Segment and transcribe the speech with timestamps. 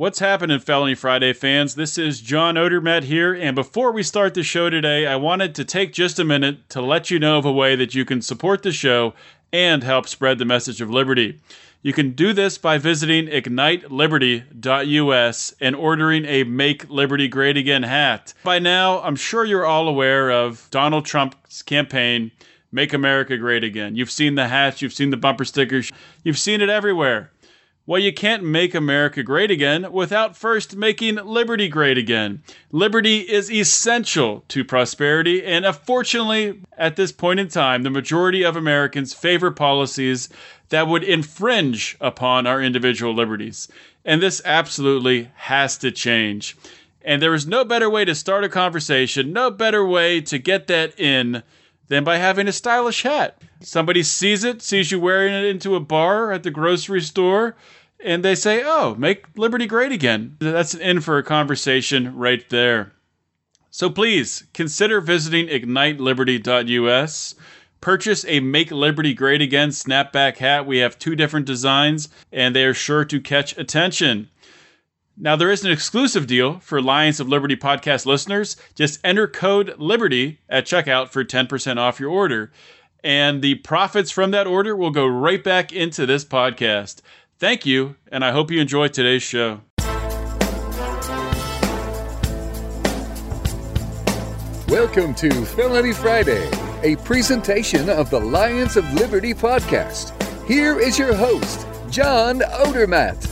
[0.00, 1.74] What's happening, Felony Friday fans?
[1.74, 5.62] This is John Odermatt here, and before we start the show today, I wanted to
[5.62, 8.62] take just a minute to let you know of a way that you can support
[8.62, 9.12] the show
[9.52, 11.38] and help spread the message of liberty.
[11.82, 18.32] You can do this by visiting igniteliberty.us and ordering a Make Liberty Great Again hat.
[18.42, 22.30] By now, I'm sure you're all aware of Donald Trump's campaign,
[22.72, 23.96] Make America Great Again.
[23.96, 25.92] You've seen the hats, you've seen the bumper stickers,
[26.24, 27.32] you've seen it everywhere.
[27.90, 32.40] Well, you can't make America great again without first making liberty great again.
[32.70, 38.54] Liberty is essential to prosperity, and unfortunately, at this point in time, the majority of
[38.54, 40.28] Americans favor policies
[40.68, 43.66] that would infringe upon our individual liberties.
[44.04, 46.56] And this absolutely has to change.
[47.02, 50.68] And there is no better way to start a conversation, no better way to get
[50.68, 51.42] that in
[51.88, 53.42] than by having a stylish hat.
[53.62, 57.56] Somebody sees it, sees you wearing it into a bar at the grocery store,
[58.04, 62.48] and they say, "Oh, make liberty great again." That's an in for a conversation right
[62.50, 62.92] there.
[63.70, 67.34] So please consider visiting igniteliberty.us.
[67.80, 70.66] Purchase a Make Liberty Great Again snapback hat.
[70.66, 74.28] We have two different designs, and they are sure to catch attention.
[75.16, 78.56] Now, there is an exclusive deal for Lions of Liberty podcast listeners.
[78.74, 82.52] Just enter code LIBERTY at checkout for 10% off your order.
[83.02, 87.00] And the profits from that order will go right back into this podcast.
[87.40, 89.62] Thank you, and I hope you enjoy today's show.
[94.68, 96.50] Welcome to Felony Friday,
[96.82, 100.12] a presentation of the Lions of Liberty podcast.
[100.46, 103.26] Here is your host, John Odermatt.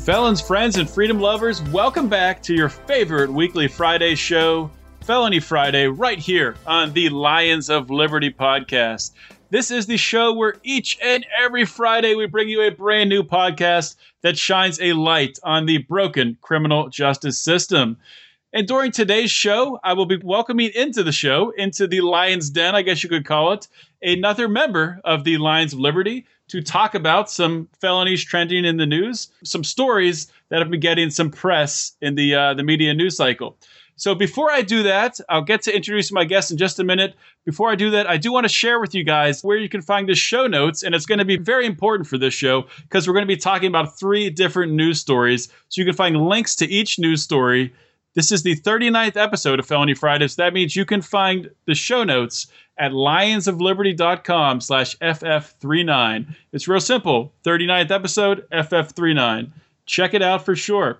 [0.00, 4.70] Felons, friends, and freedom lovers, welcome back to your favorite weekly Friday show,
[5.02, 9.10] Felony Friday, right here on the Lions of Liberty podcast.
[9.50, 13.22] This is the show where each and every Friday we bring you a brand new
[13.22, 17.98] podcast that shines a light on the broken criminal justice system.
[18.52, 22.74] And during today's show, I will be welcoming into the show, into the Lion's Den,
[22.74, 23.68] I guess you could call it,
[24.02, 28.86] another member of the Lions of Liberty to talk about some felonies trending in the
[28.86, 33.16] news, some stories that have been getting some press in the uh, the media news
[33.16, 33.56] cycle.
[33.96, 37.14] So before I do that, I'll get to introduce my guest in just a minute.
[37.44, 39.82] Before I do that, I do want to share with you guys where you can
[39.82, 43.06] find the show notes, and it's going to be very important for this show because
[43.06, 45.48] we're going to be talking about three different news stories.
[45.68, 47.72] So you can find links to each news story
[48.14, 50.36] this is the 39th episode of Felony Fridays.
[50.36, 52.46] that means you can find the show notes
[52.78, 56.34] at lionsofliberty.com slash FF39.
[56.52, 57.32] It's real simple.
[57.44, 59.50] 39th episode, FF39.
[59.86, 60.98] Check it out for sure.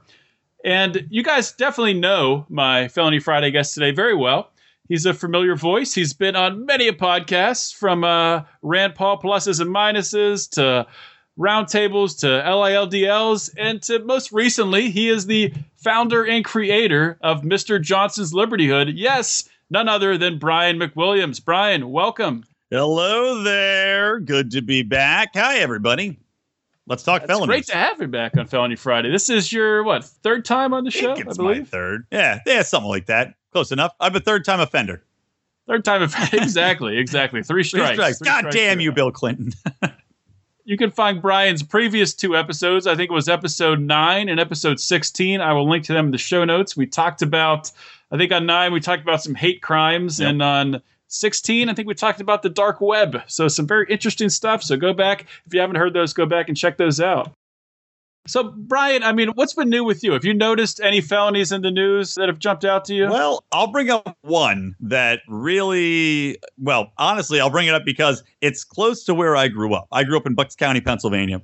[0.65, 4.51] And you guys definitely know my Felony Friday guest today very well.
[4.89, 5.95] He's a familiar voice.
[5.95, 10.87] He's been on many a podcasts from uh, Rand Paul pluses and minuses to
[11.39, 17.81] roundtables to LILDLs, and to most recently, he is the founder and creator of Mr.
[17.81, 18.93] Johnson's Libertyhood.
[18.95, 21.45] Yes, none other than Brian McWilliams.
[21.45, 22.45] Brian, welcome.
[22.71, 24.21] Hello there.
[24.21, 25.31] Good to be back.
[25.35, 26.19] Hi, everybody.
[26.87, 27.33] Let's talk felony.
[27.33, 27.49] It's felonies.
[27.49, 29.11] great to have you back on Felony Friday.
[29.11, 32.06] This is your what third time on the I show, it's my third.
[32.12, 33.34] Yeah, yeah, something like that.
[33.53, 33.93] Close enough.
[34.00, 35.03] I'm a third time offender.
[35.67, 36.37] Third time, offender.
[36.43, 37.43] exactly, exactly.
[37.43, 37.94] Three Three strikes.
[37.94, 38.19] strikes.
[38.19, 38.93] Three God strikes damn you're.
[38.93, 39.53] Bill Clinton.
[40.67, 42.87] You can find Brian's previous two episodes.
[42.87, 45.43] I think it was episode nine and episode 16.
[45.43, 46.75] I will link to them in the show notes.
[46.75, 47.71] We talked about,
[48.11, 50.21] I think on nine, we talked about some hate crimes.
[50.21, 50.31] Yep.
[50.31, 50.83] And on
[51.15, 53.23] 16, I think we talked about the dark web.
[53.27, 54.63] So some very interesting stuff.
[54.63, 55.27] So go back.
[55.47, 57.33] If you haven't heard those, go back and check those out.
[58.27, 60.13] So, Brian, I mean, what's been new with you?
[60.13, 63.07] Have you noticed any felonies in the news that have jumped out to you?
[63.11, 68.65] well, I'll bring up one that really, well, honestly, I'll bring it up because it's
[68.65, 69.89] close to where I grew up.
[69.93, 71.43] I grew up in Bucks County, Pennsylvania.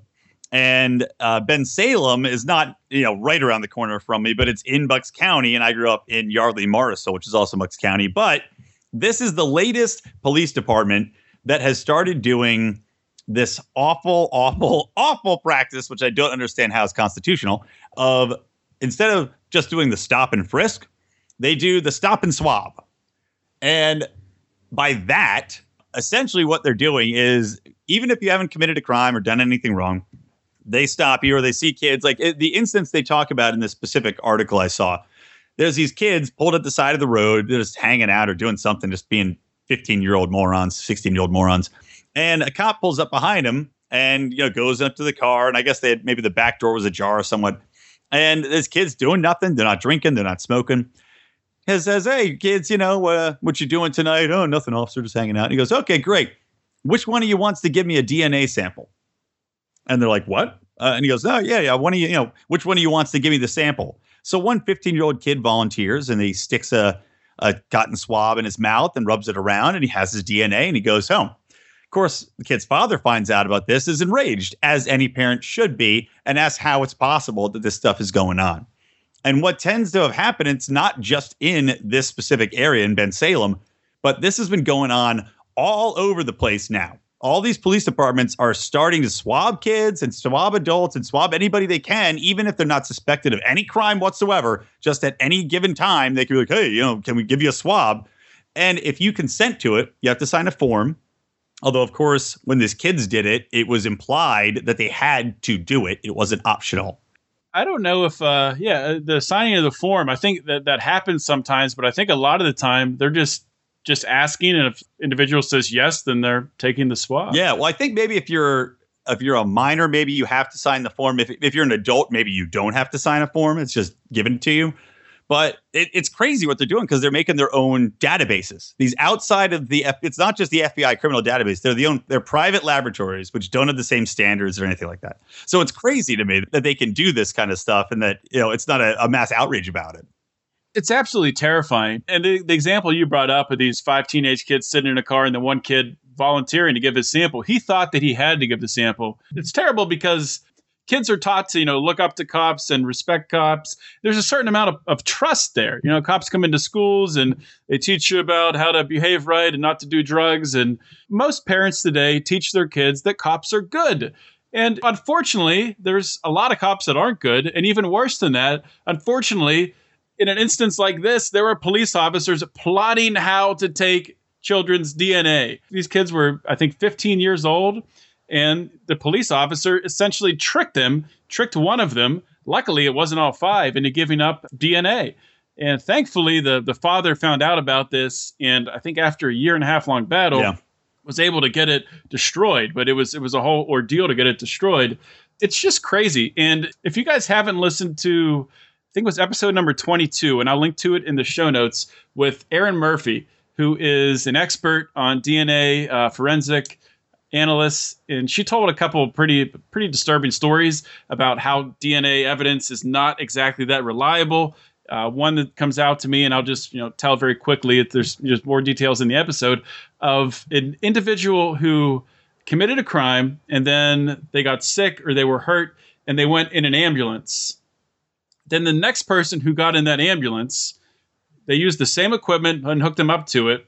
[0.53, 4.63] And uh, Bensalem is not, you know, right around the corner from me, but it's
[4.63, 8.09] in Bucks County, and I grew up in Yardley, Morrisville, which is also Bucks County.
[8.09, 8.43] But
[8.93, 11.13] this is the latest police department
[11.45, 12.83] that has started doing
[13.29, 17.65] this awful, awful, awful practice, which I don't understand how it's constitutional,
[17.97, 18.35] of
[18.81, 20.87] instead of just doing the stop and frisk,
[21.39, 22.73] they do the stop and swab.
[23.63, 24.09] And
[24.73, 25.61] by that,
[25.95, 29.75] essentially what they're doing is even if you haven't committed a crime or done anything
[29.75, 30.05] wrong,
[30.65, 33.61] they stop you or they see kids like it, the instance they talk about in
[33.61, 34.99] this specific article I saw.
[35.61, 38.35] There's these kids pulled at the side of the road, they're just hanging out or
[38.35, 39.37] doing something, just being
[39.67, 41.69] 15 year old morons, 16 year old morons.
[42.15, 45.49] And a cop pulls up behind him and you know goes up to the car.
[45.49, 47.61] And I guess they had maybe the back door was ajar or somewhat.
[48.11, 49.55] And this kid's doing nothing.
[49.55, 50.15] They're not drinking.
[50.15, 50.89] They're not smoking.
[51.67, 54.31] He says, "Hey kids, you know uh, what you doing tonight?
[54.31, 56.33] Oh, nothing, officer, just hanging out." And he goes, "Okay, great.
[56.85, 58.89] Which one of you wants to give me a DNA sample?"
[59.89, 60.59] And they're like, "What?
[60.81, 61.75] Uh, and he goes, oh, yeah, yeah.
[61.75, 64.01] One of you, you know, which one of you wants to give me the sample?
[64.23, 67.01] So one 15 year old kid volunteers and he sticks a,
[67.39, 70.67] a cotton swab in his mouth and rubs it around and he has his DNA
[70.67, 71.31] and he goes home.
[71.91, 75.77] Of course, the kid's father finds out about this, is enraged, as any parent should
[75.77, 78.65] be, and asks how it's possible that this stuff is going on.
[79.25, 83.59] And what tends to have happened, it's not just in this specific area in Bensalem,
[84.03, 86.97] but this has been going on all over the place now.
[87.23, 91.67] All these police departments are starting to swab kids and swab adults and swab anybody
[91.67, 94.65] they can, even if they're not suspected of any crime whatsoever.
[94.81, 97.43] Just at any given time, they can be like, hey, you know, can we give
[97.43, 98.09] you a swab?
[98.57, 100.97] And if you consent to it, you have to sign a form.
[101.63, 105.59] Although, of course, when these kids did it, it was implied that they had to
[105.59, 107.01] do it, it wasn't optional.
[107.53, 110.09] I don't know if, uh, yeah, the signing of the form.
[110.09, 113.11] I think that that happens sometimes, but I think a lot of the time they're
[113.11, 113.45] just
[113.85, 117.35] just asking, and if individual says yes, then they're taking the swab.
[117.35, 118.77] Yeah, well, I think maybe if you're
[119.09, 121.19] if you're a minor, maybe you have to sign the form.
[121.19, 123.59] If if you're an adult, maybe you don't have to sign a form.
[123.59, 124.75] It's just given to you.
[125.31, 128.75] But it, it's crazy what they're doing because they're making their own databases.
[128.79, 131.63] These outside of the F, it's not just the FBI criminal database.
[131.63, 135.03] They're the own they're private laboratories which don't have the same standards or anything like
[135.03, 135.21] that.
[135.47, 138.19] So it's crazy to me that they can do this kind of stuff and that
[138.33, 140.05] you know it's not a, a mass outrage about it.
[140.75, 142.03] It's absolutely terrifying.
[142.07, 145.03] And the, the example you brought up of these five teenage kids sitting in a
[145.03, 148.41] car and the one kid volunteering to give his sample, he thought that he had
[148.41, 149.19] to give the sample.
[149.35, 150.41] It's terrible because
[150.91, 153.77] kids are taught to you know look up to cops and respect cops.
[154.03, 155.81] There's a certain amount of, of trust there.
[155.85, 157.37] You know cops come into schools and
[157.69, 160.55] they teach you about how to behave right and not to do drugs.
[160.55, 160.79] And
[161.09, 164.13] most parents today teach their kids that cops are good.
[164.53, 167.47] And unfortunately there's a lot of cops that aren't good.
[167.47, 169.75] And even worse than that unfortunately
[170.21, 175.59] in an instance like this there were police officers plotting how to take children's dna
[175.71, 177.83] these kids were i think 15 years old
[178.31, 182.23] and the police officer essentially tricked them, tricked one of them.
[182.47, 185.15] Luckily, it wasn't all five into giving up DNA.
[185.59, 188.33] And thankfully, the, the father found out about this.
[188.41, 190.57] And I think after a year and a half long battle, yeah.
[191.05, 192.73] was able to get it destroyed.
[192.73, 194.97] But it was it was a whole ordeal to get it destroyed.
[195.41, 196.33] It's just crazy.
[196.37, 198.49] And if you guys haven't listened to,
[198.93, 201.91] think it was episode number 22, and I'll link to it in the show notes
[202.15, 206.79] with Erin Murphy, who is an expert on DNA uh, forensic
[207.33, 212.85] analysts, and she told a couple pretty pretty disturbing stories about how DNA evidence is
[212.85, 214.57] not exactly that reliable.
[214.89, 217.83] Uh, one that comes out to me, and I'll just you know tell very quickly.
[217.85, 219.63] There's just more details in the episode
[220.01, 222.05] of an individual who
[222.47, 225.77] committed a crime and then they got sick or they were hurt
[226.09, 227.60] and they went in an ambulance.
[228.51, 230.79] Then the next person who got in that ambulance,
[231.47, 233.67] they used the same equipment and hooked them up to it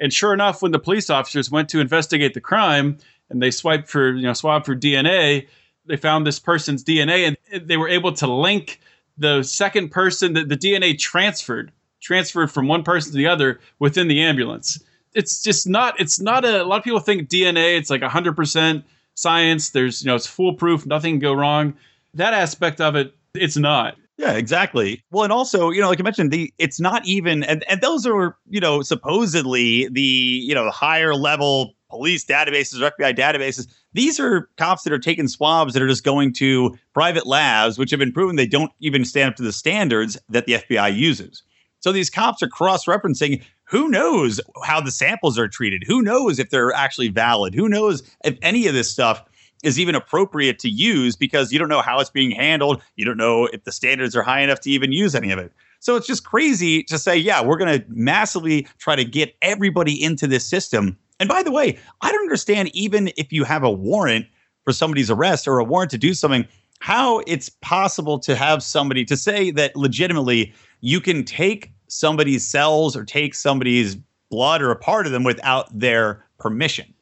[0.00, 2.98] and sure enough, when the police officers went to investigate the crime
[3.30, 5.48] and they swiped for, you know, swabbed for DNA,
[5.86, 8.80] they found this person's DNA and they were able to link
[9.16, 14.06] the second person that the DNA transferred, transferred from one person to the other within
[14.06, 14.82] the ambulance.
[15.14, 18.84] It's just not, it's not a, a lot of people think DNA, it's like 100%
[19.14, 19.70] science.
[19.70, 21.74] There's, you know, it's foolproof, nothing can go wrong.
[22.14, 23.96] That aspect of it, it's not.
[24.18, 25.04] Yeah, exactly.
[25.12, 28.04] Well, and also, you know, like I mentioned, the it's not even and, and those
[28.04, 33.68] are, you know, supposedly the, you know, higher level police databases or FBI databases.
[33.92, 37.92] These are cops that are taking swabs that are just going to private labs, which
[37.92, 41.44] have been proven they don't even stand up to the standards that the FBI uses.
[41.80, 43.42] So these cops are cross referencing.
[43.64, 45.84] Who knows how the samples are treated?
[45.86, 47.54] Who knows if they're actually valid?
[47.54, 49.22] Who knows if any of this stuff
[49.62, 52.82] is even appropriate to use because you don't know how it's being handled.
[52.96, 55.52] You don't know if the standards are high enough to even use any of it.
[55.80, 60.02] So it's just crazy to say, yeah, we're going to massively try to get everybody
[60.02, 60.96] into this system.
[61.20, 64.26] And by the way, I don't understand even if you have a warrant
[64.64, 66.46] for somebody's arrest or a warrant to do something,
[66.80, 72.96] how it's possible to have somebody to say that legitimately you can take somebody's cells
[72.96, 73.96] or take somebody's
[74.30, 76.92] blood or a part of them without their permission.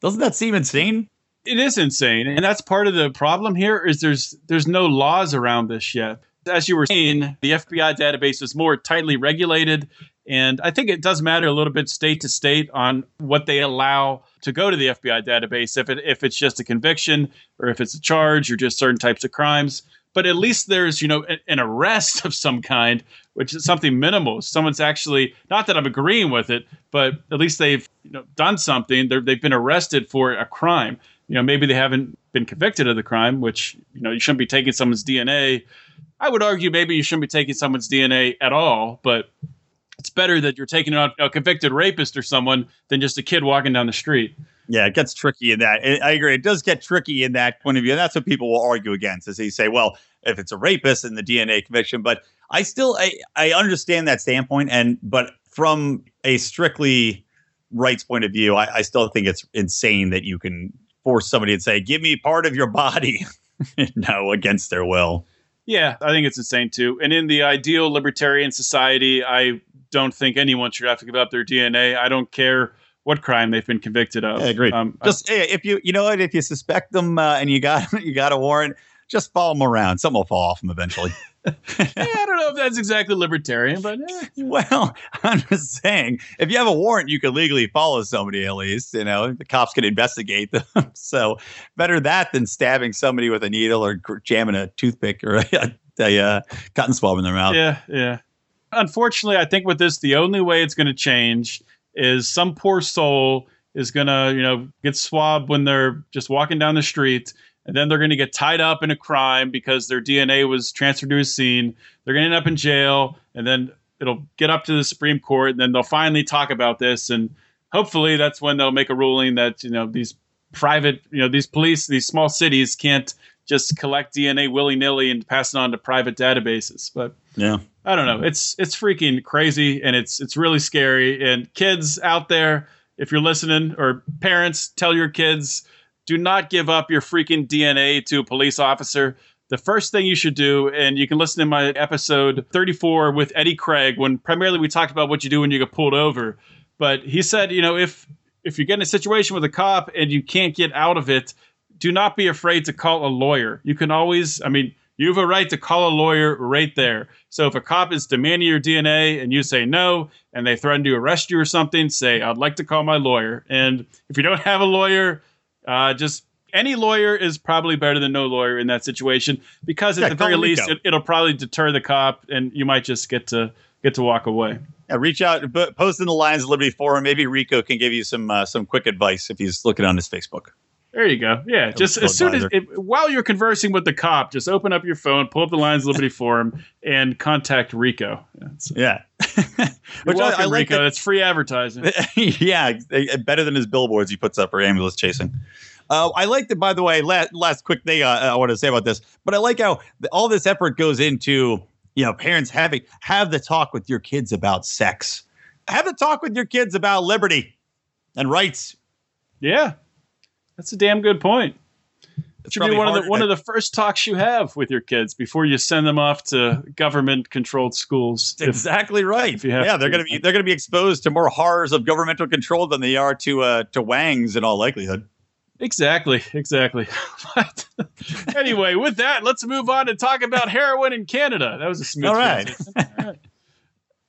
[0.00, 1.08] Doesn't that seem insane?
[1.46, 3.78] It is insane, and that's part of the problem here.
[3.78, 6.20] Is there's there's no laws around this yet.
[6.46, 9.88] As you were saying, the FBI database is more tightly regulated,
[10.28, 13.60] and I think it does matter a little bit state to state on what they
[13.60, 15.76] allow to go to the FBI database.
[15.76, 18.98] If it if it's just a conviction, or if it's a charge, or just certain
[18.98, 19.82] types of crimes.
[20.14, 24.42] But at least there's you know an arrest of some kind, which is something minimal.
[24.42, 28.58] Someone's actually not that I'm agreeing with it, but at least they've you know done
[28.58, 29.08] something.
[29.08, 32.96] They're, they've been arrested for a crime you know maybe they haven't been convicted of
[32.96, 35.64] the crime which you know you shouldn't be taking someone's dna
[36.20, 39.30] i would argue maybe you shouldn't be taking someone's dna at all but
[39.98, 43.44] it's better that you're taking out a convicted rapist or someone than just a kid
[43.44, 44.36] walking down the street
[44.68, 45.80] Yeah, it gets tricky in that.
[46.02, 46.34] I agree.
[46.34, 47.92] It does get tricky in that point of view.
[47.92, 51.04] And that's what people will argue against, is they say, well, if it's a rapist
[51.04, 54.70] and the DNA conviction, but I still I, I understand that standpoint.
[54.70, 57.24] And but from a strictly
[57.72, 60.72] rights point of view, I, I still think it's insane that you can
[61.06, 63.24] force somebody and say, give me part of your body.
[63.96, 65.24] no, against their will.
[65.64, 66.98] Yeah, I think it's insane too.
[67.00, 69.60] And in the ideal libertarian society, I
[69.92, 71.96] don't think anyone should have to give up their DNA.
[71.96, 72.72] I don't care
[73.04, 74.40] what crime they've been convicted of.
[74.40, 74.72] I agree.
[74.72, 77.60] Um, just I, if you you know what, if you suspect them uh, and you
[77.60, 78.74] got you got a warrant,
[79.06, 79.98] just follow them around.
[79.98, 81.12] Something will fall off them eventually.
[81.78, 84.26] I don't know if that's exactly libertarian, but eh.
[84.36, 88.54] well, I'm just saying, if you have a warrant, you can legally follow somebody at
[88.56, 88.94] least.
[88.94, 90.64] You know, the cops can investigate them.
[90.94, 91.38] so
[91.76, 95.72] better that than stabbing somebody with a needle or jamming a toothpick or a, a,
[96.00, 96.40] a uh,
[96.74, 97.54] cotton swab in their mouth.
[97.54, 98.18] Yeah, yeah.
[98.72, 101.62] Unfortunately, I think with this, the only way it's going to change
[101.94, 106.58] is some poor soul is going to, you know, get swabbed when they're just walking
[106.58, 107.32] down the street
[107.66, 110.72] and then they're going to get tied up in a crime because their DNA was
[110.72, 111.74] transferred to a scene.
[112.04, 115.18] They're going to end up in jail, and then it'll get up to the Supreme
[115.18, 117.34] Court, and then they'll finally talk about this, and
[117.72, 120.14] hopefully that's when they'll make a ruling that you know these
[120.52, 123.14] private, you know, these police, these small cities can't
[123.46, 126.90] just collect DNA willy nilly and pass it on to private databases.
[126.92, 128.26] But yeah, I don't know.
[128.26, 131.22] It's it's freaking crazy, and it's it's really scary.
[131.32, 132.68] And kids out there,
[132.98, 135.66] if you're listening, or parents, tell your kids
[136.06, 139.16] do not give up your freaking DNA to a police officer.
[139.48, 143.32] The first thing you should do, and you can listen to my episode 34 with
[143.34, 146.38] Eddie Craig, when primarily we talked about what you do when you get pulled over.
[146.78, 148.06] But he said, you know, if
[148.44, 151.10] if you get in a situation with a cop and you can't get out of
[151.10, 151.34] it,
[151.78, 153.60] do not be afraid to call a lawyer.
[153.64, 157.08] You can always, I mean, you have a right to call a lawyer right there.
[157.28, 160.84] So if a cop is demanding your DNA and you say no, and they threaten
[160.84, 163.44] to arrest you or something, say, I'd like to call my lawyer.
[163.48, 165.22] And if you don't have a lawyer,
[165.66, 170.02] uh, just any lawyer is probably better than no lawyer in that situation because at
[170.02, 173.26] yeah, the very least it, will probably deter the cop and you might just get
[173.28, 174.58] to get to walk away.
[174.88, 175.42] Yeah, reach out,
[175.76, 177.02] post in the Lions of Liberty forum.
[177.02, 180.08] Maybe Rico can give you some uh, some quick advice if he's looking on his
[180.08, 180.48] Facebook.
[180.92, 181.42] There you go.
[181.46, 184.82] Yeah, just as soon as it, while you're conversing with the cop, just open up
[184.82, 188.24] your phone, pull up the Lions of Liberty forum, and contact Rico.
[188.40, 189.02] Yeah, yeah.
[190.04, 190.74] Which welcome, I, I like Rico.
[190.76, 191.84] That, it's free advertising.
[192.16, 192.72] yeah,
[193.24, 195.34] better than his billboards he puts up for ambulance chasing.
[195.90, 196.56] Uh, I like that.
[196.56, 199.34] By the way, last, last quick thing uh, I want to say about this, but
[199.34, 201.62] I like how all this effort goes into
[201.94, 205.24] you know parents having have the talk with your kids about sex,
[205.68, 207.56] have the talk with your kids about liberty
[208.16, 208.76] and rights.
[209.40, 209.74] Yeah,
[210.56, 211.56] that's a damn good point.
[212.46, 214.80] It should be one of the one of the first talks you have with your
[214.80, 218.36] kids before you send them off to government controlled schools.
[218.40, 219.42] Exactly right.
[219.42, 222.28] yeah, they're going to be they're going to be exposed to more horrors of governmental
[222.28, 225.08] control than they are to uh, to wangs in all likelihood.
[225.58, 226.86] Exactly, exactly.
[227.34, 227.66] but
[228.36, 231.56] anyway, with that, let's move on and talk about heroin in Canada.
[231.58, 232.10] That was a smooth.
[232.10, 232.54] All right.
[232.76, 233.18] all right.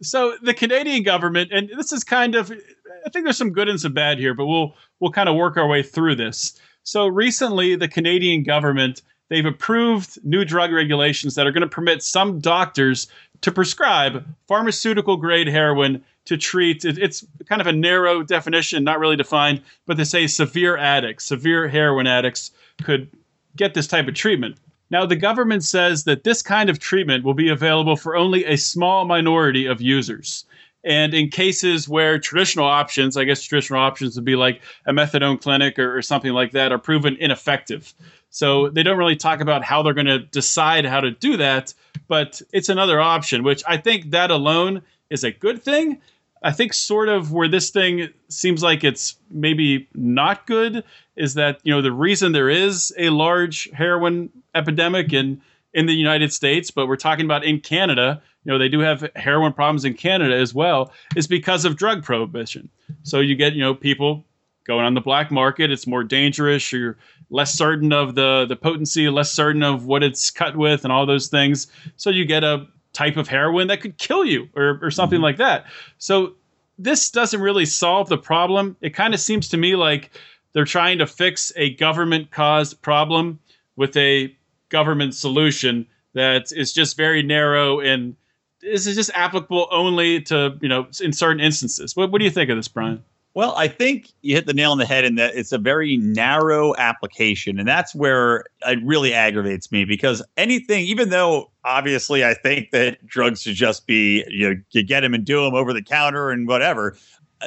[0.01, 3.79] So the Canadian government, and this is kind of, I think there's some good and
[3.79, 6.59] some bad here, but we'll we'll kind of work our way through this.
[6.87, 12.01] So recently, the Canadian government they've approved new drug regulations that are going to permit
[12.01, 13.09] some doctors
[13.41, 19.17] to prescribe pharmaceutical grade heroin to treat it's kind of a narrow definition not really
[19.17, 22.51] defined but they say severe addicts severe heroin addicts
[22.81, 23.09] could
[23.57, 24.55] get this type of treatment.
[24.89, 28.55] Now the government says that this kind of treatment will be available for only a
[28.55, 30.45] small minority of users
[30.87, 35.39] and in cases where traditional options, I guess traditional options would be like a methadone
[35.39, 37.93] clinic or, or something like that, are proven ineffective.
[38.29, 41.73] So they don't really talk about how they're going to decide how to do that,
[42.07, 46.01] but it's another option, which I think that alone is a good thing.
[46.41, 50.85] I think sort of where this thing seems like it's maybe not good
[51.17, 55.41] is that you know the reason there is a large heroin epidemic in
[55.73, 59.09] in the United States, but we're talking about in Canada you know they do have
[59.17, 62.69] heroin problems in Canada as well is because of drug prohibition.
[63.03, 64.23] So you get you know people
[64.63, 65.69] going on the black market.
[65.69, 66.71] It's more dangerous.
[66.71, 66.97] You're
[67.29, 71.05] less certain of the the potency, less certain of what it's cut with, and all
[71.05, 71.67] those things.
[71.97, 75.23] So you get a type of heroin that could kill you or or something mm-hmm.
[75.23, 75.65] like that.
[75.97, 76.35] So
[76.79, 78.77] this doesn't really solve the problem.
[78.79, 80.11] It kind of seems to me like
[80.53, 83.39] they're trying to fix a government caused problem
[83.75, 84.33] with a
[84.69, 88.15] government solution that is just very narrow and
[88.61, 91.95] is just applicable only to you know in certain instances.
[91.95, 93.03] What, what do you think of this, Brian?
[93.37, 95.95] Well, I think you hit the nail on the head in that it's a very
[95.97, 97.59] narrow application.
[97.59, 103.05] And that's where it really aggravates me because anything, even though obviously I think that
[103.05, 106.31] drugs should just be, you know, you get them and do them over the counter
[106.31, 106.97] and whatever.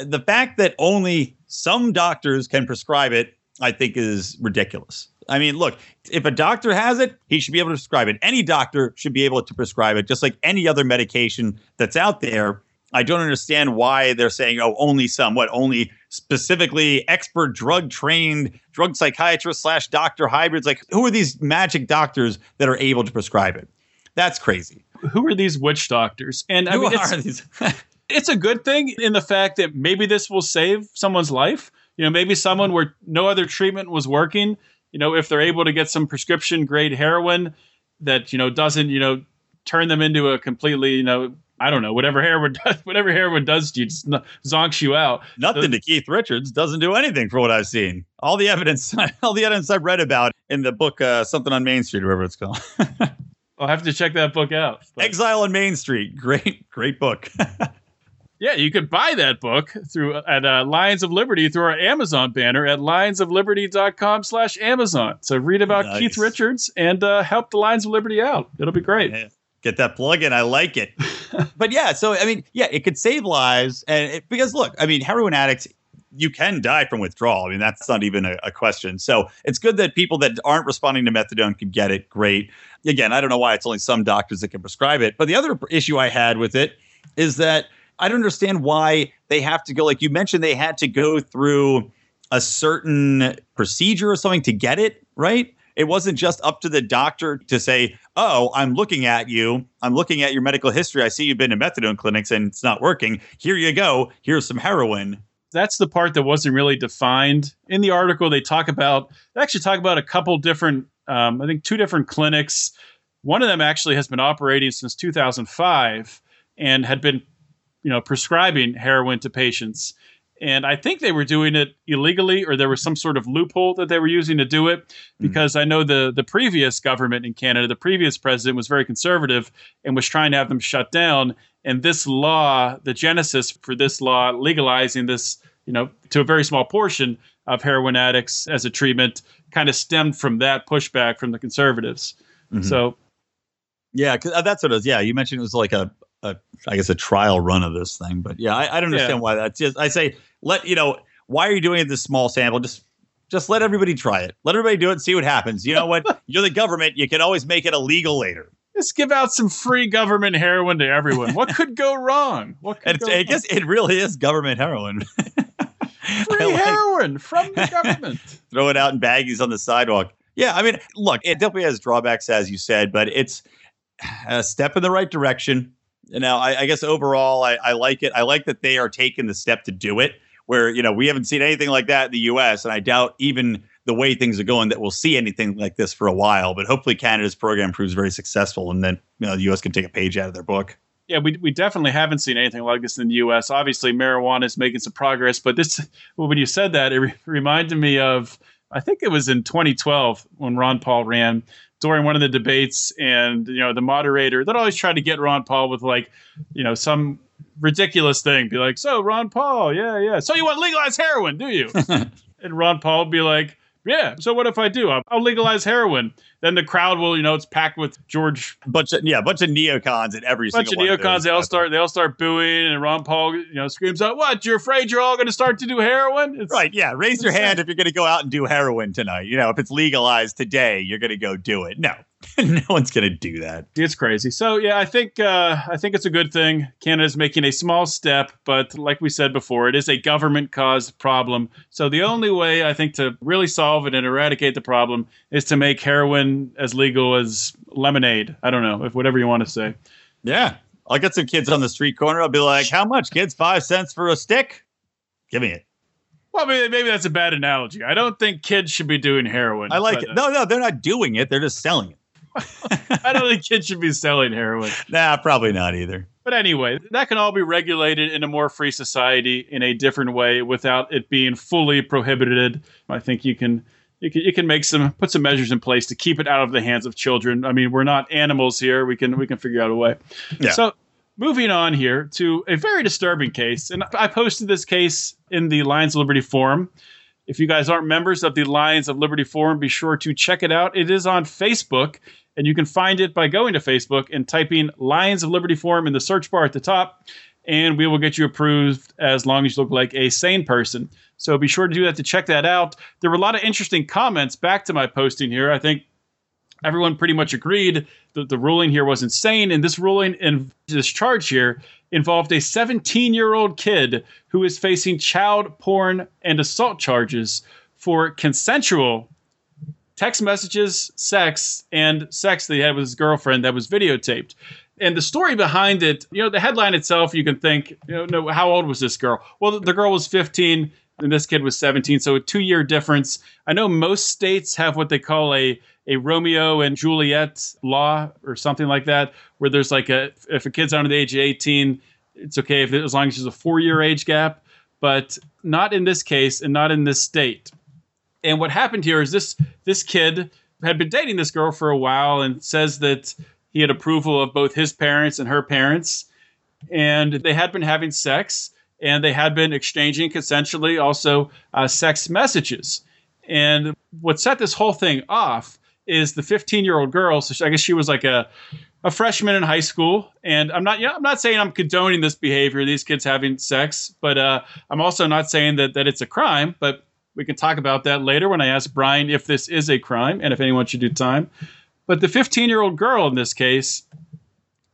[0.04, 5.08] the fact that only some doctors can prescribe it, I think, is ridiculous.
[5.30, 5.78] I mean, look,
[6.10, 8.18] if a doctor has it, he should be able to prescribe it.
[8.20, 12.20] Any doctor should be able to prescribe it, just like any other medication that's out
[12.20, 12.62] there.
[12.92, 15.36] I don't understand why they're saying, oh, only some.
[15.36, 20.66] What, only specifically expert drug trained drug psychiatrists slash doctor hybrids?
[20.66, 23.68] Like, who are these magic doctors that are able to prescribe it?
[24.16, 24.84] That's crazy.
[25.12, 26.44] Who are these witch doctors?
[26.48, 27.46] And I Who mean, are these?
[28.08, 31.70] it's a good thing in the fact that maybe this will save someone's life.
[31.96, 34.56] You know, maybe someone where no other treatment was working.
[34.92, 37.54] You know, if they're able to get some prescription grade heroin
[38.00, 39.22] that you know doesn't you know
[39.64, 43.44] turn them into a completely you know I don't know whatever heroin does, whatever heroin
[43.44, 45.22] does to you just n- zonks you out.
[45.38, 48.04] Nothing to Keith Richards doesn't do anything for what I've seen.
[48.20, 51.62] All the evidence, all the evidence I've read about in the book, uh, something on
[51.62, 52.58] Main Street, or whatever it's called.
[53.58, 54.80] I'll have to check that book out.
[54.94, 57.30] But- Exile on Main Street, great, great book.
[58.40, 62.32] Yeah, you could buy that book through at uh, Lions of Liberty through our Amazon
[62.32, 65.18] banner at lionsofliberty.com slash Amazon.
[65.20, 65.98] So read about Nice.
[65.98, 68.48] Keith Richards and uh, help the Lions of Liberty out.
[68.58, 69.12] It'll be great.
[69.12, 69.28] Yeah.
[69.60, 70.32] Get that plug in.
[70.32, 70.94] I like it.
[71.58, 74.86] but yeah, so I mean, yeah, it could save lives, and it, because look, I
[74.86, 75.68] mean, heroin addicts.
[76.16, 77.44] You can die from withdrawal.
[77.44, 78.98] I mean, that's not even a, a question.
[78.98, 82.08] So it's good that people that aren't responding to methadone can get it.
[82.08, 82.50] Great.
[82.84, 85.16] Again, I don't know why it's only some doctors that can prescribe it.
[85.18, 86.72] But the other issue I had with it
[87.16, 87.66] is that
[88.00, 89.84] I don't understand why they have to go.
[89.84, 91.92] Like you mentioned, they had to go through
[92.32, 95.54] a certain procedure or something to get it, right?
[95.76, 99.64] It wasn't just up to the doctor to say, Oh, I'm looking at you.
[99.82, 101.02] I'm looking at your medical history.
[101.02, 103.20] I see you've been to methadone clinics and it's not working.
[103.38, 104.10] Here you go.
[104.22, 105.22] Here's some heroin.
[105.52, 107.54] That's the part that wasn't really defined.
[107.68, 111.46] In the article, they talk about, they actually talk about a couple different, um, I
[111.46, 112.70] think two different clinics.
[113.22, 116.22] One of them actually has been operating since 2005
[116.56, 117.22] and had been,
[117.82, 119.94] you know, prescribing heroin to patients.
[120.42, 123.74] And I think they were doing it illegally, or there was some sort of loophole
[123.74, 124.94] that they were using to do it.
[125.20, 129.50] Because I know the the previous government in Canada, the previous president was very conservative
[129.84, 131.34] and was trying to have them shut down.
[131.62, 136.42] And this law, the genesis for this law legalizing this, you know, to a very
[136.44, 141.32] small portion of heroin addicts as a treatment, kind of stemmed from that pushback from
[141.32, 142.14] the conservatives.
[142.50, 142.64] Mhm.
[142.64, 142.96] So
[143.92, 144.86] Yeah, uh, that's what it is.
[144.86, 145.90] Yeah, you mentioned it was like a,
[146.22, 146.36] a
[146.68, 148.20] I guess, a trial run of this thing.
[148.20, 149.20] But yeah, I, I don't understand Yeah.
[149.20, 149.78] why that's just.
[149.78, 152.60] I say, let you know, why are you doing it this small sample?
[152.60, 152.84] Just
[153.30, 154.34] just let everybody try it.
[154.44, 155.64] Let everybody do it and see what happens.
[155.66, 156.22] You know what?
[156.26, 156.96] You're the government.
[156.96, 158.50] You can always make it illegal later.
[158.74, 161.34] Let's give out some free government heroin to everyone.
[161.34, 162.56] What could go wrong?
[162.60, 165.02] What could go I guess it really is government heroin.
[166.28, 168.18] Free like- heroin from the government.
[168.50, 170.12] throw it out in baggies on the sidewalk.
[170.34, 173.42] Yeah, I mean, look, it definitely has drawbacks, as you said, but it's
[174.28, 175.72] a step in the right direction.
[176.10, 178.12] Now, I, I guess overall, I, I like it.
[178.14, 180.12] I like that they are taking the step to do it.
[180.46, 183.14] Where you know we haven't seen anything like that in the U.S., and I doubt
[183.18, 186.54] even the way things are going that we'll see anything like this for a while.
[186.54, 189.60] But hopefully, Canada's program proves very successful, and then you know the U.S.
[189.60, 190.76] can take a page out of their book.
[191.10, 193.50] yeah, we, we definitely haven't seen anything like this in the U.S.
[193.50, 195.80] Obviously, marijuana is making some progress, but this,
[196.16, 198.38] well, when you said that, it re- reminded me of,
[198.70, 201.42] I think it was in 2012 when Ron Paul ran
[201.80, 205.18] during one of the debates, and you know the moderator that always tried to get
[205.18, 206.10] Ron Paul with like,
[206.52, 207.18] you know, some
[207.60, 211.48] ridiculous thing, be like, "So Ron Paul, yeah, yeah, so you want legalized heroin, do
[211.48, 211.70] you?"
[212.42, 213.56] and Ron Paul would be like.
[213.90, 214.14] Yeah.
[214.18, 214.90] So what if I do?
[214.90, 216.14] I'll, I'll legalize heroin.
[216.40, 219.50] Then the crowd will, you know, it's packed with George Bunch of yeah, bunch of
[219.50, 221.02] neocons at every bunch of neocons.
[221.02, 221.24] those.
[221.24, 221.70] They all start.
[221.70, 224.44] They all start booing, and Ron Paul, you know, screams out, "What?
[224.44, 226.72] You're afraid you're all going to start to do heroin?" It's, Right.
[226.72, 226.92] Yeah.
[226.96, 229.26] Raise your hand if you're going to go out and do heroin tonight.
[229.26, 231.78] You know, if it's legalized today, you're going to go do it.
[231.78, 231.92] No,
[232.38, 233.66] no one's going to do that.
[233.76, 234.30] It's crazy.
[234.30, 236.68] So yeah, I think uh, I think it's a good thing.
[236.80, 241.48] Canada's making a small step, but like we said before, it is a government-caused problem.
[241.70, 245.44] So the only way I think to really solve it and eradicate the problem is
[245.46, 248.36] to make heroin as legal as lemonade.
[248.42, 249.74] I don't know if whatever you want to say.
[250.22, 250.56] Yeah.
[250.88, 252.20] I'll get some kids on the street corner.
[252.20, 253.32] I'll be like, how much, kids?
[253.32, 254.64] Five cents for a stick?
[255.30, 255.64] Give me it.
[256.32, 257.84] Well, maybe, maybe that's a bad analogy.
[257.84, 259.72] I don't think kids should be doing heroin.
[259.72, 260.10] I like but, it.
[260.10, 261.30] uh, No, no, they're not doing it.
[261.30, 261.98] They're just selling it.
[263.04, 264.70] I don't think kids should be selling heroin.
[264.88, 266.06] Nah, probably not either.
[266.24, 270.12] But anyway, that can all be regulated in a more free society in a different
[270.12, 272.62] way without it being fully prohibited.
[272.88, 273.64] I think you can
[274.00, 276.42] you can you can make some put some measures in place to keep it out
[276.42, 277.44] of the hands of children.
[277.44, 278.86] I mean, we're not animals here.
[278.86, 279.96] We can we can figure out a way.
[280.38, 280.52] Yeah.
[280.52, 280.72] So
[281.16, 285.62] moving on here to a very disturbing case, and I posted this case in the
[285.62, 286.70] Lions of Liberty forum.
[287.26, 290.42] If you guys aren't members of the Lions of Liberty forum, be sure to check
[290.42, 290.76] it out.
[290.76, 291.96] It is on Facebook,
[292.36, 295.86] and you can find it by going to Facebook and typing Lions of Liberty forum
[295.86, 297.04] in the search bar at the top.
[297.46, 300.88] and we will get you approved as long as you look like a sane person.
[301.16, 302.76] So be sure to do that to check that out.
[303.00, 305.50] There were a lot of interesting comments back to my posting here.
[305.50, 305.82] I think
[306.64, 310.86] everyone pretty much agreed that the ruling here was insane, and this ruling and this
[310.86, 311.62] charge here
[311.92, 317.42] involved a 17 year old kid who is facing child porn and assault charges
[317.76, 319.08] for consensual
[320.00, 324.34] text messages, sex, and sex that he had with his girlfriend that was videotaped.
[324.80, 328.06] And the story behind it, you know, the headline itself, you can think, you know,
[328.06, 329.22] no, how old was this girl?
[329.40, 333.18] Well, the girl was 15 and this kid was 17, so a two year difference.
[333.46, 338.36] I know most states have what they call a a Romeo and Juliet law or
[338.36, 341.78] something like that, where there's like a if a kid's under the age of 18,
[342.14, 344.44] it's okay if as long as there's a four year age gap,
[344.80, 347.50] but not in this case and not in this state.
[348.22, 350.30] And what happened here is this this kid
[350.62, 353.14] had been dating this girl for a while and says that
[353.52, 356.06] he had approval of both his parents and her parents,
[356.70, 358.50] and they had been having sex
[358.82, 362.82] and they had been exchanging consensually also uh, sex messages.
[363.28, 367.20] And what set this whole thing off is the 15 year old girl.
[367.20, 368.28] So I guess she was like a
[368.82, 372.00] a freshman in high school, and I'm not, you know, I'm not saying I'm condoning
[372.00, 376.00] this behavior, these kids having sex, but uh, I'm also not saying that that it's
[376.00, 376.54] a crime.
[376.60, 379.78] But we can talk about that later when I ask Brian if this is a
[379.78, 381.30] crime and if anyone should do time.
[381.86, 383.82] But the 15 year old girl in this case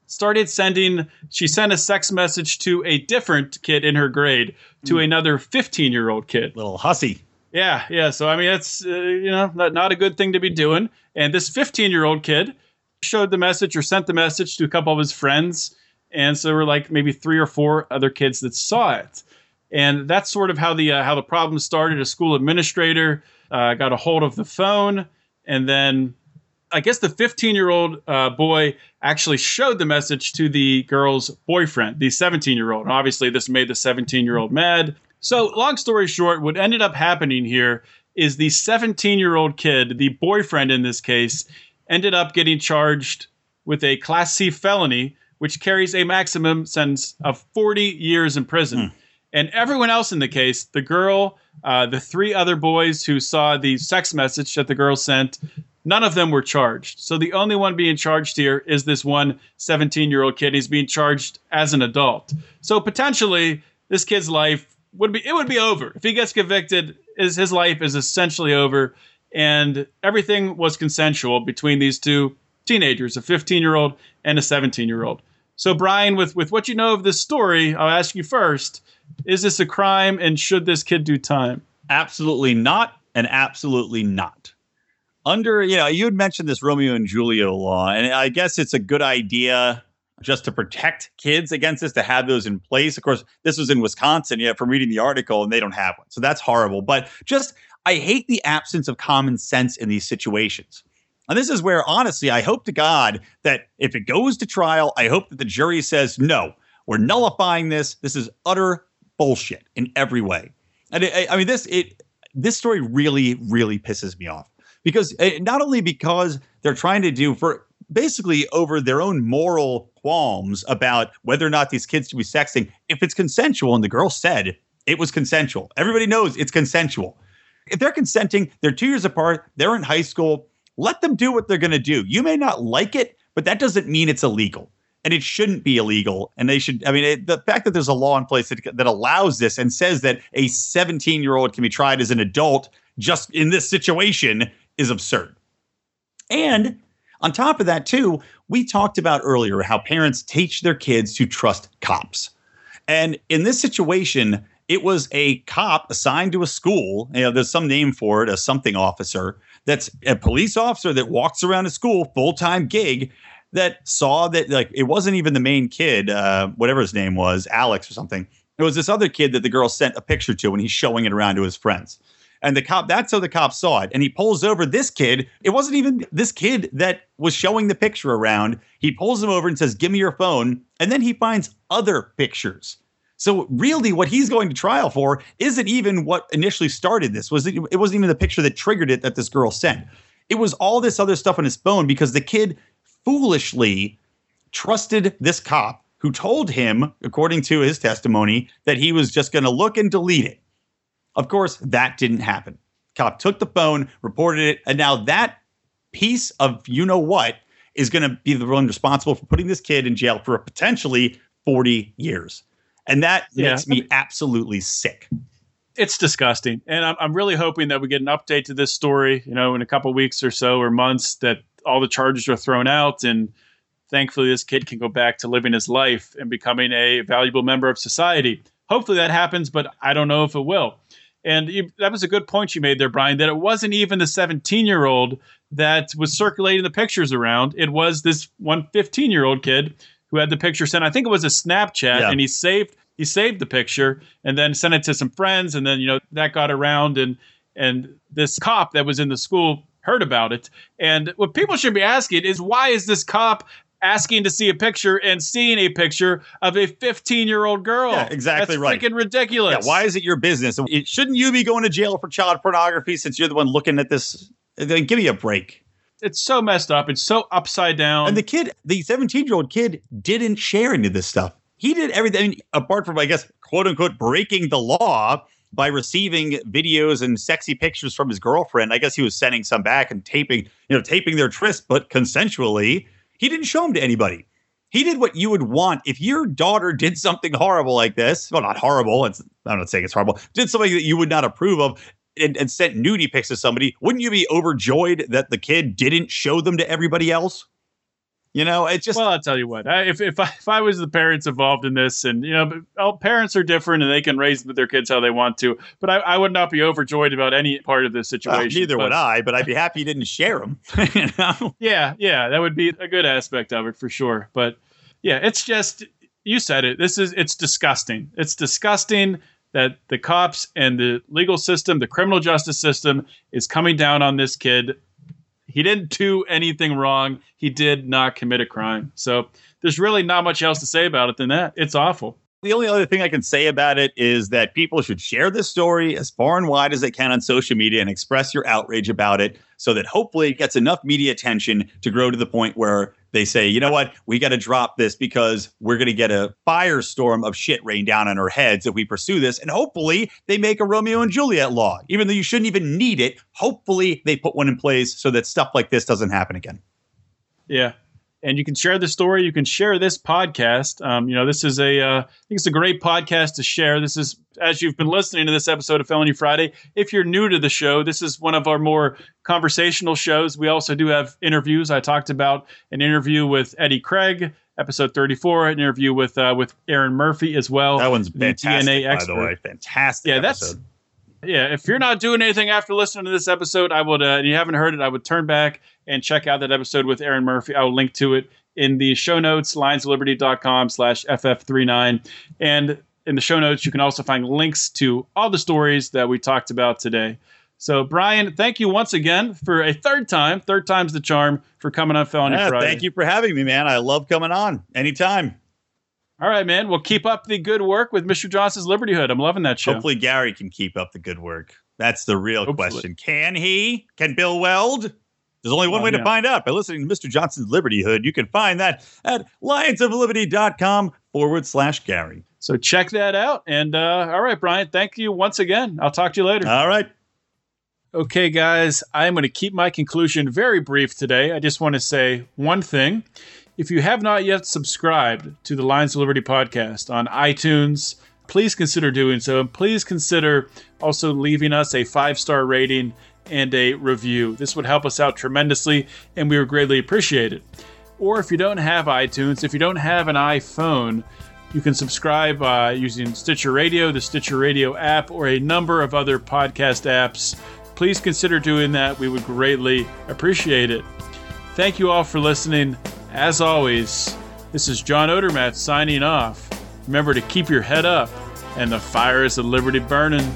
[0.07, 4.95] started sending, she sent a sex message to a different kid in her grade, to
[4.95, 5.05] mm.
[5.05, 6.57] another 15 year old kid.
[6.57, 7.23] Little hussy.
[7.53, 8.11] Yeah, yeah.
[8.11, 10.91] So, I mean, it's, uh, you know, not, not a good thing to be doing.
[11.15, 12.55] And this 15 year old kid
[13.03, 15.75] showed the message or sent the message to a couple of his friends.
[16.11, 19.23] And so there were like maybe three or four other kids that saw it.
[19.73, 22.01] And that's sort of how the uh, how the problem started.
[22.01, 25.07] A school administrator uh, got a hold of the phone,
[25.45, 26.15] and then
[26.73, 31.31] I guess the 15 year old uh, boy actually showed the message to the girl's
[31.47, 32.89] boyfriend, the 17 year old.
[32.89, 34.97] Obviously, this made the 17 year old mad.
[35.21, 37.83] So, long story short, what ended up happening here
[38.15, 41.45] is the 17 year old kid, the boyfriend in this case,
[41.89, 43.27] ended up getting charged
[43.65, 48.79] with a Class C felony, which carries a maximum sentence of 40 years in prison.
[48.79, 48.93] Mm.
[49.33, 53.57] And everyone else in the case, the girl, uh, the three other boys who saw
[53.57, 55.39] the sex message that the girl sent,
[55.85, 57.01] none of them were charged.
[57.01, 60.55] So the only one being charged here is this one 17 year old kid.
[60.55, 62.33] He's being charged as an adult.
[62.61, 66.97] So potentially, this kid's life would be it would be over if he gets convicted.
[67.17, 68.95] Is his life is essentially over,
[69.35, 72.37] and everything was consensual between these two
[72.67, 75.23] teenagers, a 15 year old and a 17 year old.
[75.57, 78.83] So Brian, with with what you know of this story, I'll ask you first:
[79.25, 81.63] Is this a crime, and should this kid do time?
[81.89, 84.53] Absolutely not, and absolutely not.
[85.25, 88.75] Under, you know, you had mentioned this Romeo and Juliet law, and I guess it's
[88.75, 89.83] a good idea
[90.23, 92.97] just to protect kids against this to have those in place.
[92.97, 95.95] Of course, this was in Wisconsin, yeah, from reading the article, and they don't have
[95.99, 96.07] one.
[96.11, 96.83] So that's horrible.
[96.83, 97.55] But just
[97.87, 100.83] I hate the absence of common sense in these situations.
[101.29, 104.93] And this is where, honestly, I hope to God that if it goes to trial,
[104.97, 106.53] I hope that the jury says, no,
[106.87, 107.97] we're nullifying this.
[107.97, 108.85] This is utter
[109.19, 110.53] bullshit in every way.
[110.93, 112.03] And it, I mean, this it
[112.35, 114.49] this story really, really pisses me off
[114.85, 119.91] because it, not only because they're trying to do for basically over their own moral
[119.97, 123.89] qualms about whether or not these kids should be sexting, if it's consensual, and the
[123.89, 125.71] girl said it was consensual.
[125.77, 127.19] Everybody knows it's consensual.
[127.69, 131.49] If they're consenting, they're two years apart, they're in high school, let them do what
[131.49, 132.05] they're going to do.
[132.07, 134.71] You may not like it, but that doesn't mean it's illegal.
[135.05, 136.33] And it shouldn't be illegal.
[136.37, 138.77] And they should, I mean, it, the fact that there's a law in place that,
[138.77, 142.19] that allows this and says that a 17 year old can be tried as an
[142.19, 145.37] adult just in this situation is absurd.
[146.29, 146.81] And
[147.21, 151.27] on top of that, too, we talked about earlier how parents teach their kids to
[151.27, 152.31] trust cops.
[152.89, 157.11] And in this situation, it was a cop assigned to a school.
[157.15, 159.39] You know, there's some name for it, a something officer.
[159.65, 163.13] That's a police officer that walks around a school, full time gig,
[163.53, 167.47] that saw that like it wasn't even the main kid, uh, whatever his name was,
[167.51, 168.27] Alex or something.
[168.59, 171.05] It was this other kid that the girl sent a picture to, and he's showing
[171.05, 171.99] it around to his friends.
[172.43, 173.91] And the cop, that's how the cop saw it.
[173.93, 175.29] And he pulls over this kid.
[175.43, 178.59] It wasn't even this kid that was showing the picture around.
[178.79, 180.63] He pulls him over and says, Give me your phone.
[180.81, 182.79] And then he finds other pictures
[183.17, 187.31] so really, what he's going to trial for isn't even what initially started this.
[187.31, 189.87] Was it, it wasn't even the picture that triggered it that this girl sent.
[190.29, 192.59] It was all this other stuff on his phone because the kid
[193.05, 193.99] foolishly
[194.53, 199.45] trusted this cop who told him, according to his testimony, that he was just going
[199.45, 200.41] to look and delete it.
[201.15, 202.59] Of course, that didn't happen.
[202.97, 205.39] Cop took the phone, reported it, and now that
[205.93, 207.37] piece of you know what
[207.75, 211.19] is going to be the one responsible for putting this kid in jail for potentially
[211.47, 212.43] 40 years.
[212.87, 213.51] And that Yeah.
[213.51, 215.09] makes me absolutely sick.
[215.77, 219.23] it's disgusting and I'm, I'm really hoping that we get an update to this story
[219.27, 222.37] you know in a couple weeks or so or months that all the charges are
[222.37, 223.31] thrown out and
[223.91, 227.69] thankfully this kid can go back to living his life and becoming a valuable member
[227.69, 230.77] of society hopefully that happens but i don't know if it will
[231.25, 233.99] and you, that was a good point you made there brian that it wasn't even
[233.99, 235.19] the 17 year old
[235.53, 239.75] that was circulating the pictures around it was this one 15 year old kid
[240.17, 242.11] who had the picture sent i think it was a snapchat Yeah.
[242.11, 245.67] and he saved he saved the picture and then sent it to some friends and
[245.67, 247.17] then you know that got around and
[247.55, 251.75] and this cop that was in the school heard about it and what people should
[251.75, 253.47] be asking is why is this cop
[253.83, 257.93] asking to see a picture and seeing a picture of a 15 year old girl
[257.93, 258.81] Yeah, exactly That's right.
[258.81, 260.59] freaking ridiculous Yeah, why is it your business?
[260.69, 263.79] It, shouldn't you be going to jail for child pornography since you're the one looking
[263.79, 264.31] at this?
[264.57, 265.63] Give me a break.
[266.03, 269.51] It's so messed up it's so upside down And the kid, the 17 year old
[269.51, 271.33] kid, didn't share any of this stuff.
[271.57, 277.03] He did everything apart from, I guess, quote unquote, breaking the law by receiving videos
[277.03, 278.73] and sexy pictures from his girlfriend.
[278.73, 281.89] I guess he was sending some back and taping, you know, taping their tryst, but
[281.89, 282.87] consensually.
[283.19, 284.27] He didn't show them to anybody.
[284.69, 288.31] He did what you would want if your daughter did something horrible like this.
[288.31, 289.07] Well, not horrible.
[289.07, 290.19] It's, I'm not saying it's horrible.
[290.35, 293.77] Did something that you would not approve of and, and sent nudie pics to somebody.
[293.81, 297.47] Wouldn't you be overjoyed that the kid didn't show them to everybody else?
[298.37, 299.67] You know, it's just well, I'll tell you what.
[299.67, 302.61] I, if if I, if I was the parents involved in this, and you know,
[302.77, 305.57] oh, parents are different, and they can raise their kids how they want to.
[305.81, 308.61] But I, I would not be overjoyed about any part of this Well, situation.
[308.61, 310.61] neither but- would I, but I'd be happy you didn't share them.
[310.95, 311.55] you know?
[311.59, 314.29] Yeah, yeah, that would be a good aspect of it for sure.
[314.35, 314.59] But
[315.01, 315.85] yeah, it's just
[316.25, 316.77] you said it.
[316.77, 318.11] This is it's disgusting.
[318.19, 319.17] It's disgusting
[319.53, 324.17] that the cops and the legal system, the criminal justice system, is coming down on
[324.17, 324.77] this kid.
[325.47, 327.21] He didn't do anything wrong.
[327.37, 328.93] He did not commit a crime.
[328.95, 329.29] So
[329.63, 331.55] there's really not much else to say about it than that.
[331.57, 332.19] It's awful.
[332.43, 335.49] The only other thing I can say about it is that people should share this
[335.49, 338.89] story as far and wide as they can on social media and express your outrage
[338.89, 342.57] about it so that hopefully it gets enough media attention to grow to the point
[342.57, 345.95] where they say, you know what, we got to drop this because we're going to
[345.95, 349.39] get a firestorm of shit rain down on our heads if we pursue this.
[349.39, 353.01] And hopefully they make a Romeo and Juliet law, even though you shouldn't even need
[353.01, 353.19] it.
[353.33, 356.61] Hopefully they put one in place so that stuff like this doesn't happen again.
[357.49, 357.73] Yeah.
[358.23, 359.23] And you can share the story.
[359.25, 360.85] You can share this podcast.
[360.85, 363.81] Um, you know, this is a, uh, I think it's a great podcast to share.
[363.81, 367.29] This is, as you've been listening to this episode of Felony Friday, if you're new
[367.29, 370.37] to the show, this is one of our more conversational shows.
[370.37, 371.71] We also do have interviews.
[371.71, 376.55] I talked about an interview with Eddie Craig, episode 34, an interview with uh, with
[376.69, 377.79] Erin Murphy as well.
[377.79, 379.35] That one's the fantastic, DNA by the way.
[379.37, 380.09] Fantastic.
[380.09, 380.65] Yeah, that's- episode.
[381.25, 384.27] Yeah, if you're not doing anything after listening to this episode, I would, uh, and
[384.27, 387.25] you haven't heard it, I would turn back and check out that episode with Erin
[387.25, 387.55] Murphy.
[387.55, 392.07] I will link to it in the show notes, lionsofliberty.com slash FF39.
[392.41, 396.09] And in the show notes, you can also find links to all the stories that
[396.09, 397.19] we talked about today.
[397.59, 400.41] So, Brian, thank you once again for a third time.
[400.41, 402.67] Third time's the charm for coming on Felony Yeah, Friday.
[402.67, 403.67] thank you for having me, man.
[403.67, 405.37] I love coming on anytime.
[406.21, 406.69] All right, man.
[406.69, 408.29] Well, keep up the good work with Mr.
[408.29, 409.11] Johnson's Liberty Hood.
[409.11, 409.75] I'm loving that show.
[409.75, 411.55] Hopefully, Gary can keep up the good work.
[411.79, 412.71] That's the real Hopefully.
[412.71, 412.95] question.
[412.95, 413.87] Can he?
[413.97, 414.83] Can Bill Weld?
[415.43, 417.09] There's only one Oh, way to find out by listening to Mr.
[417.09, 418.05] Johnson's Liberty Hood.
[418.05, 422.25] You can find that at lionsofliberty.com forward slash Gary.
[422.39, 423.43] So check that out.
[423.47, 425.79] And uh, all right, Brian, thank you once again.
[425.83, 426.49] I'll talk to you later.
[426.49, 426.91] All right.
[427.95, 431.33] Okay, guys, I'm going to keep my conclusion very brief today.
[431.33, 433.05] I just want to say one thing.
[433.57, 437.95] If you have not yet subscribed to the Lions of Liberty podcast on iTunes,
[438.27, 439.41] please consider doing so.
[439.41, 440.51] And please consider
[440.83, 442.93] also leaving us a five star rating
[443.31, 444.37] and a review.
[444.37, 447.43] This would help us out tremendously, and we would greatly appreciate it.
[447.99, 451.03] Or if you don't have iTunes, if you don't have an iPhone,
[451.55, 455.95] you can subscribe uh, using Stitcher Radio, the Stitcher Radio app, or a number of
[455.95, 457.41] other podcast apps.
[457.75, 458.99] Please consider doing that.
[458.99, 460.85] We would greatly appreciate it.
[461.55, 462.77] Thank you all for listening.
[463.17, 464.15] As always,
[464.53, 466.51] this is John Odermatt signing off.
[466.87, 468.11] Remember to keep your head up
[468.59, 470.31] and the fires of liberty burning.